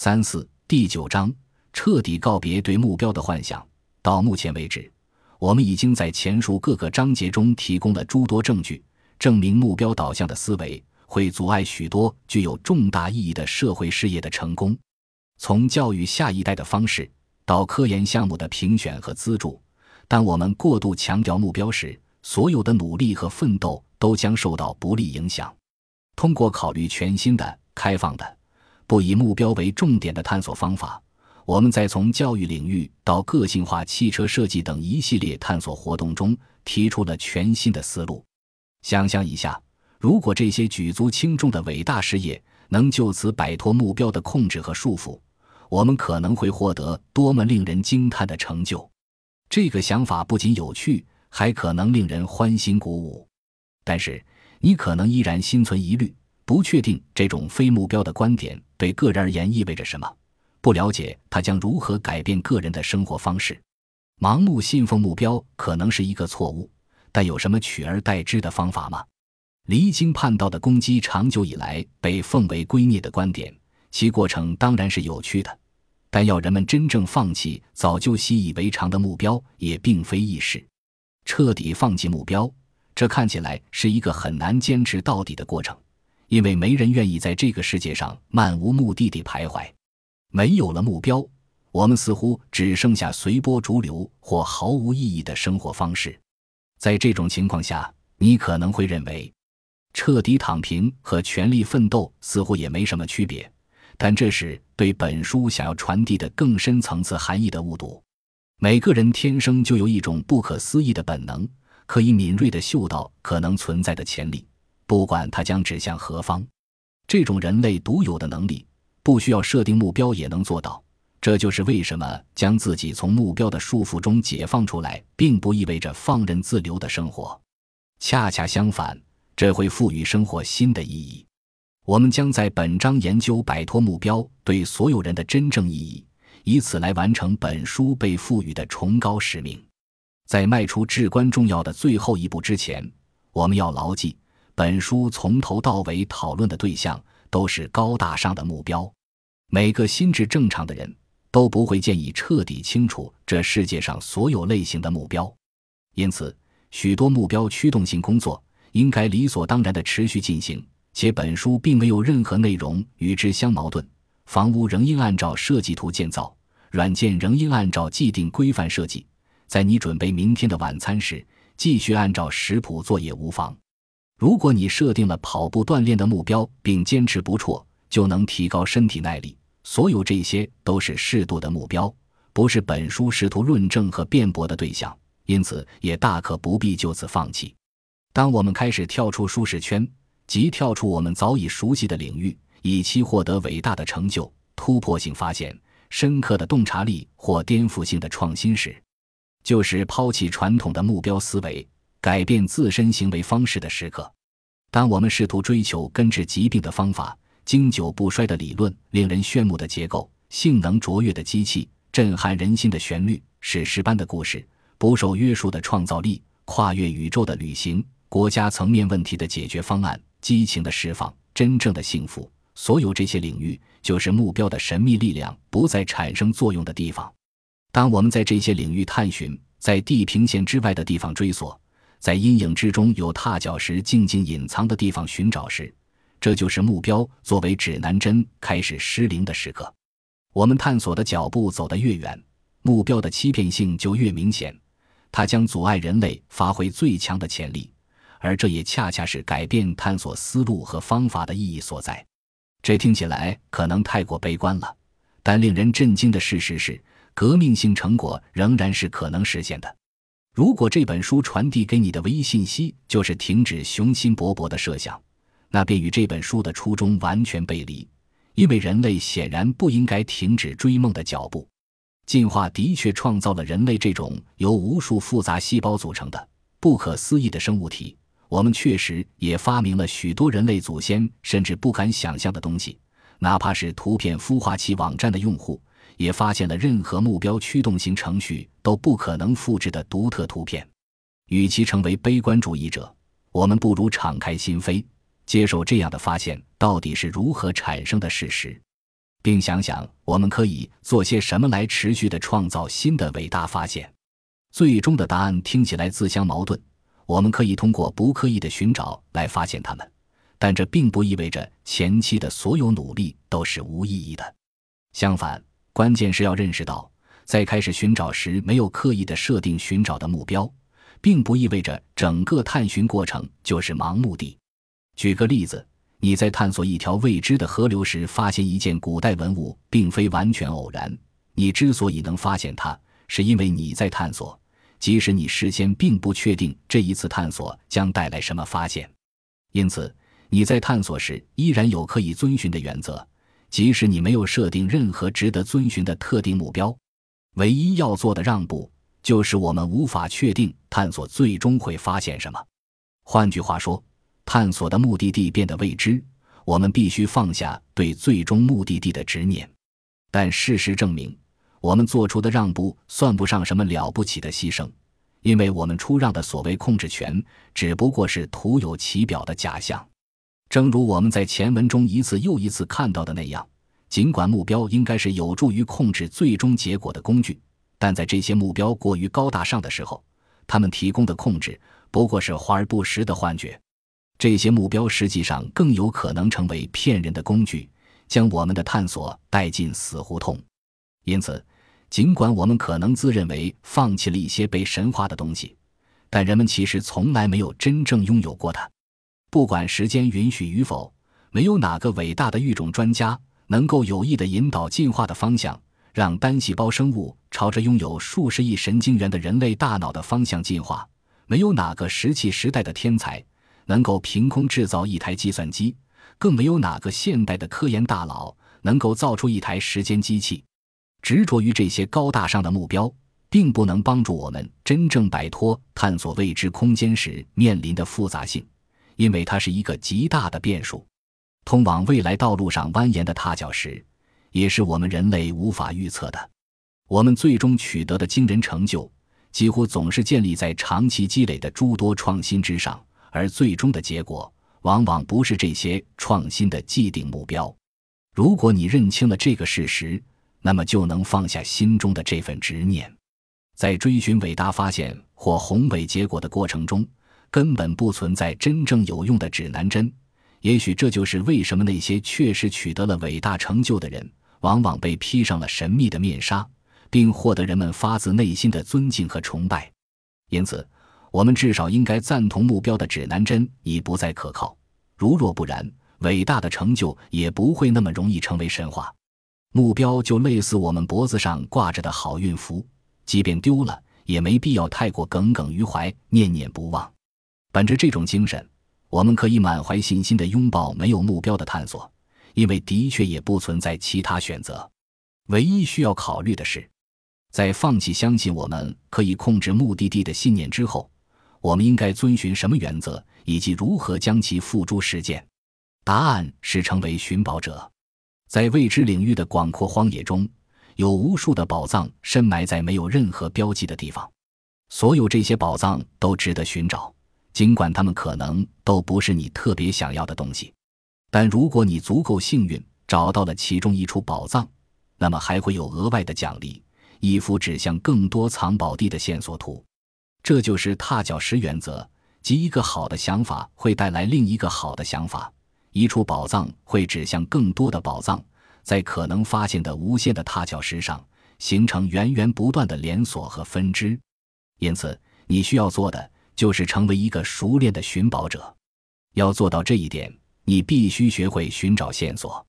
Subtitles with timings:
[0.00, 1.34] 三四第九章，
[1.72, 3.66] 彻底告别对目标的幻想。
[4.00, 4.88] 到目前为止，
[5.40, 8.80] 我们已经在前述各个章节中提供了诸多证据，
[9.18, 14.78] 证明目标导向的思维会阻碍许多具有重大意义的社会事业的成功。
[15.36, 17.10] 从教育下一代的方式
[17.44, 19.60] 到科研项目的评选和资助，
[20.06, 25.52] 当我们过度强调目标时，所有的努力和奋斗都将受到不利影响。
[26.14, 28.37] 通过考虑全新的、开放的。
[28.88, 31.00] 不以目标为重点的探索方法，
[31.44, 36.34] 我们在从教育领域到个性化汽车设计等一系列探索活动中
[36.64, 38.24] 提出了全新的思路。
[38.80, 39.60] 想象一下，
[40.00, 45.20] 如果这些举足轻重的伟大事业能就此摆脱目标的控制和束缚，
[45.68, 48.90] 我们可能会获得多么令人惊叹的成就！
[49.50, 53.28] 这个想法不仅有趣，还可能令人欢欣鼓舞。
[53.84, 54.24] 但是，
[54.60, 56.14] 你可能依然心存疑虑。
[56.44, 60.16] 不确定这种非目标的观点对个人而言意味着什么，
[60.62, 63.60] 不了解它将如何改变个人的生活方式。
[64.20, 66.70] 盲目信奉目标可能是一个错误，
[67.12, 69.04] 但有什么取而代之的方法吗？
[69.66, 73.54] 离经叛道的攻击长久以来被奉为圭臬的观点，
[73.90, 75.58] 其过程当然是有趣的，
[76.08, 80.66] 但要人们真正放弃早就习以为常的目标也并非易事。
[81.24, 82.50] 彻底放弃目标，
[82.94, 85.76] 这看起来是一个很难坚持到底的过程。
[86.28, 89.66] 因为没人愿意在这个世界上漫无目的地徘徊，
[90.30, 91.26] 没有了目标，
[91.72, 96.18] 我们似乎只剩下随波逐流或毫无意义的生活方式。
[96.78, 99.32] 在这种情况下，你可能会认为，
[99.94, 103.50] 彻底躺平和全力奋斗似乎也没什么区别。
[103.96, 108.00] 但这是对本书想要传递的更深层次含义的误读。
[108.60, 111.48] 每个人天生就有一种不可思议的本能，
[111.86, 114.46] 可以敏锐地嗅到可能存在的潜力。
[114.88, 116.44] 不管它将指向何方，
[117.06, 118.66] 这种人类独有的能力
[119.02, 120.82] 不需要设定目标也能做到。
[121.20, 127.38] 这就是为什么将自己从目标的束缚中解放出来，并不意味着放任自流的生活。
[128.00, 128.98] 恰恰相反，
[129.36, 131.26] 这会赋予生活新的意义。
[131.84, 136.02] 我们将在本章研究摆脱目标对所有人的真正意义，
[136.44, 139.62] 以此来完成本书被赋予的崇高使命。
[140.26, 142.90] 在迈出至关重要的最后一步之前，
[143.32, 144.16] 我们要牢记。
[144.58, 148.92] 本书从头到尾讨论的对象都是高大上的目标，
[149.52, 150.92] 每个心智正常的人
[151.30, 155.32] 都不会建议彻底清楚这世界上所有类型的目标，
[155.94, 156.36] 因此
[156.72, 158.42] 许多目标驱动性工作
[158.72, 163.88] 应该理所当然地持续进行，且本书并没有任何内容与之相矛盾。
[164.26, 166.36] 房屋仍应按照设计图建造，
[166.72, 169.06] 软件仍应按照既定规范设计，
[169.46, 171.24] 在你准备明天的晚餐时，
[171.56, 173.56] 继续按照食谱做也无妨。
[174.18, 179.36] 如果你设定了跑步锻炼的目标，并坚持不辍，就能提高身体耐力。
[179.62, 181.94] 所有这些都是适度的目标，
[182.32, 184.96] 不是本书试图论证和辩驳的对象，
[185.26, 187.54] 因此也大可不必就此放弃。
[188.12, 189.88] 当我们开始跳出舒适圈，
[190.26, 195.56] 即跳出我们早已熟悉的领域，以期获得伟大的成就、突破性发现、
[195.90, 198.82] 深刻的洞察力或颠覆性的创新时，
[199.44, 201.64] 就是抛弃传统的目标思维。
[202.08, 204.10] 改变自身行为方式的时刻。
[204.70, 207.14] 当我们试图追求根治疾病的方法、
[207.44, 214.42] 经久不衰的理论、令人炫目的结构、性能卓越的机器、震撼人心的旋律、史诗般的故事、
[214.78, 227.12] 不受约束的创造力、跨越宇宙的旅行、国家层面问题的解决方案、激情的释放、真正的幸福，所有这些领域，就是目标的神秘力量不再产生作用的地方。
[227.70, 231.60] 当我们在这些领域探寻，在地平线之外的地方追索。
[231.98, 235.74] 在阴影之中有踏脚石静静隐藏的地方寻找时，
[236.20, 239.72] 这就是目标作为指南针开始失灵的时刻。
[240.32, 242.22] 我们探索的脚步走得越远，
[242.62, 244.56] 目标的欺骗性就越明显，
[245.10, 247.72] 它将阻碍人类发挥最强的潜力，
[248.20, 252.04] 而这也恰恰是改变探索思路和方法的意义所在。
[252.62, 254.76] 这听起来可能太过悲观了，
[255.22, 256.80] 但令人震惊的事实是，
[257.14, 259.76] 革命性成果仍然是可能实现的。
[260.38, 264.96] 如果这本书传递给你的唯一信息就是停止雄心勃勃的设想，
[265.50, 267.84] 那便与这本书的初衷完全背离。
[268.36, 271.44] 因为人类显然不应该停止追梦的脚步。
[272.06, 276.28] 进化的确创造了人类这种由无数复杂细胞组成的
[276.60, 277.96] 不可思议的生物体。
[278.28, 282.78] 我们确实也发明了许多人类祖先甚至不敢想象的东西，
[283.18, 285.60] 哪怕是图片孵化器网站的用户。
[285.98, 290.66] 也发现了任何目标驱动型程序都不可能复制的独特图片。
[291.26, 292.90] 与其成为悲观主义者，
[293.30, 294.82] 我们不如敞开心扉，
[295.26, 298.58] 接受这样的发现到底是如何产生的事实。
[299.20, 303.92] 并想想我们可以做些什么来持续的创造新的伟大发现。
[304.52, 306.58] 最终的答案听起来自相矛盾。
[307.04, 309.92] 我们可以通过不刻意的寻找来发现它们，
[310.38, 314.34] 但这并不意味着前期的所有努力都是无意义的。
[314.92, 315.42] 相反，
[315.78, 316.90] 关键是要认识到，
[317.24, 320.52] 在开始寻找时没有刻意的设定寻找的目标，
[321.00, 324.36] 并不意味着整个探寻过程就是盲目的。
[324.96, 325.64] 举个例子，
[326.00, 330.92] 你在探索一条未知的河流时，发现一件古代文物，并非完全偶然。
[331.34, 332.76] 你之所以能发现它，
[333.06, 334.36] 是因为你在探索。
[334.80, 338.90] 即使你事先并不确定这一次探索将带来什么发现，
[339.52, 339.94] 因此
[340.28, 343.06] 你在探索时依然有可以遵循的原则。
[343.50, 346.76] 即使你没有设定任何值得遵循的特定目标，
[347.34, 348.70] 唯一要做的让步
[349.02, 352.38] 就是我们无法确定探索最终会发现什么。
[353.04, 353.82] 换句话说，
[354.24, 356.02] 探索的目的地变得未知，
[356.44, 359.48] 我们必须放下对最终目的地的执念。
[360.10, 361.16] 但事实证明。
[361.60, 364.70] 我们做出的让步算不上什么了不起的牺牲，
[365.22, 367.20] 因为我们出让的所谓控制权
[367.52, 369.84] 只不过是徒有其表的假象。
[370.48, 373.46] 正如我们在前文中一次又一次看到的那样，
[373.88, 377.38] 尽管目标应该是有助于控制最终结果的工具，
[377.78, 380.02] 但在这些目标过于高大上的时候，
[380.46, 381.60] 他们提供的控制
[381.90, 383.60] 不过是华而不实的幻觉。
[384.18, 387.68] 这些目标实际上更有可能成为骗人的工具，
[388.08, 390.38] 将我们的探索带进死胡同。
[391.04, 391.44] 因此，
[391.88, 395.56] 尽管我们可能自认为放弃了一些被神化的东西，
[396.10, 398.68] 但人们其实从来没有真正拥有过它。
[399.30, 400.92] 不管时间允许与否，
[401.30, 405.60] 没有哪个伟大的育种专家能够有意地引导进化的方向，
[405.92, 410.88] 让单细胞生物朝着拥有数十亿神经元的人类大脑的方向进化。
[411.26, 413.22] 没有哪个石器时代的天才
[413.66, 415.76] 能够凭空制造一台计算机，
[416.16, 420.42] 更没有哪个现代的科研大佬能够造出一台时间机器。
[421.02, 422.90] 执着于这些高大上的目标，
[423.28, 428.42] 并不能帮助我们真正摆脱探索未知空间时面临的复杂性，
[428.98, 430.86] 因为它是一个极大的变数。
[431.44, 433.82] 通往未来道路上蜿蜒的踏脚石，
[434.32, 436.30] 也是我们人类无法预测的。
[436.88, 438.90] 我们最终取得的惊人成就，
[439.30, 442.78] 几乎总是建立在长期积累的诸多创新之上，
[443.10, 444.30] 而最终的结果，
[444.62, 447.54] 往往不是这些创新的既定目标。
[448.14, 450.02] 如果你认清了这个事实，
[450.42, 452.92] 那么就能放下心中的这份执念，
[453.54, 456.86] 在追寻伟大发现或宏伟结果的过程中，
[457.30, 459.92] 根本不存在真正有用的指南针。
[460.40, 464.08] 也许这就是为什么那些确实取得了伟大成就的人，
[464.40, 466.48] 往往被披上了神秘的面纱，
[466.90, 469.70] 并获得人们发自内心的尊敬和崇拜。
[470.30, 470.64] 因此，
[471.10, 474.56] 我们至少应该赞同目标的指南针已不再可靠。
[474.96, 478.94] 如若不然，伟大的成就也不会那么容易成为神话。
[479.52, 482.64] 目标就类似我们脖子上挂着的好运符，
[483.06, 486.88] 即便丢了，也没必要太过耿耿于怀、念念不忘。
[487.58, 488.48] 本着这种精神，
[488.88, 491.92] 我们可以满怀信心地拥抱没有目标的探索，
[492.34, 494.70] 因为的确也不存在其他选择。
[495.30, 496.70] 唯一需要考虑的是，
[497.32, 500.88] 在放弃相信我们可以控制目的地的信念之后，
[501.40, 505.26] 我们应该遵循什么原则，以及如何将其付诸实践。
[505.82, 507.68] 答案是成为寻宝者。
[508.28, 510.28] 在未知领域的广阔荒野中，
[510.76, 514.08] 有无数的宝藏深埋在没有任何标记的地方。
[514.68, 516.94] 所有这些宝藏都值得寻找，
[517.32, 520.52] 尽管它们可能都不是你特别想要的东西。
[521.10, 524.46] 但如果你足够幸运找到了其中一处宝藏，
[524.96, 526.62] 那么还会有额外的奖励——
[527.00, 529.64] 一幅指向更多藏宝地的线索图。
[530.22, 531.88] 这就是踏脚石原则，
[532.20, 535.32] 即一个好的想法会带来另一个好的想法。
[535.70, 538.22] 一处宝藏会指向更多的宝藏，
[538.62, 541.02] 在可能发现的无限的踏脚石上
[541.38, 543.98] 形成源源不断的连锁和分支。
[544.58, 548.56] 因此，你需要做的就是成为一个熟练的寻宝者。
[549.14, 552.46] 要做到这一点，你必须学会寻找线索。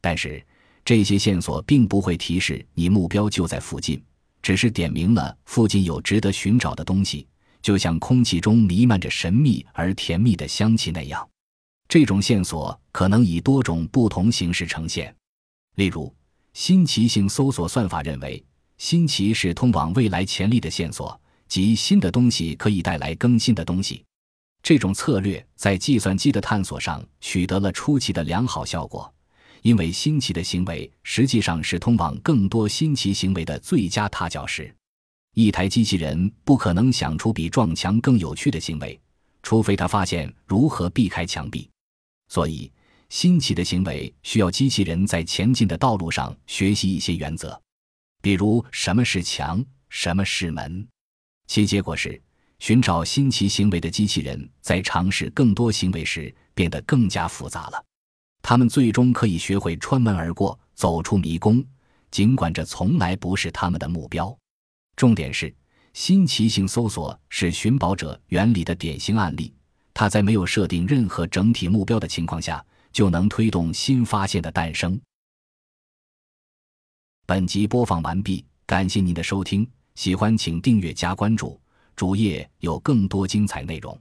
[0.00, 0.42] 但是，
[0.82, 4.02] 这些线索并不会提示你目标就在附近，
[4.40, 7.28] 只是点明了附近有值得寻找的东西，
[7.60, 11.28] 就像空气中弥漫着神秘而甜蜜的香气那样。
[11.90, 15.14] 这种线索可能以多种不同形式呈现，
[15.74, 16.10] 例如，
[16.54, 18.42] 新奇性搜索算法认为，
[18.78, 24.04] 新奇是通往未来潜力的线索，即新的东西可以带来更新的东西。
[24.62, 29.12] 这种策略在计算机的探索上取得了出奇的良好效果，
[29.62, 34.74] 因为新奇的行为实际上是通往更多新奇行为的最佳踏脚石。
[35.34, 38.98] 一台机器人不可能想出比撞墙更有趣的行为，
[39.42, 41.68] 除非他发现如何避开墙壁。
[42.28, 42.72] 所以，
[43.08, 47.60] 新奇的行为需要机器人在前进的道路上学习一些原则，
[48.20, 50.84] 比如什么是墙，什么是门。
[51.46, 52.20] 其结果是，
[52.58, 57.84] 寻找新奇行为的机器人在尝试更多行为时变得更加复杂了。
[58.42, 61.64] 他们最终可以学会穿门而过，走出迷宫，
[62.10, 64.36] 尽管这从来不是他们的目标。
[64.94, 65.54] 重点是，
[65.92, 69.52] 新奇性搜索是寻宝者原理的典型案例。
[69.92, 75.00] 它在没有设定任何整体目标的情况下，就能推动新发现的诞生。
[77.24, 81.58] 本集播放完毕，感谢您的收听，喜欢请订阅加关注，
[81.96, 83.98] 主页有更多精彩内容。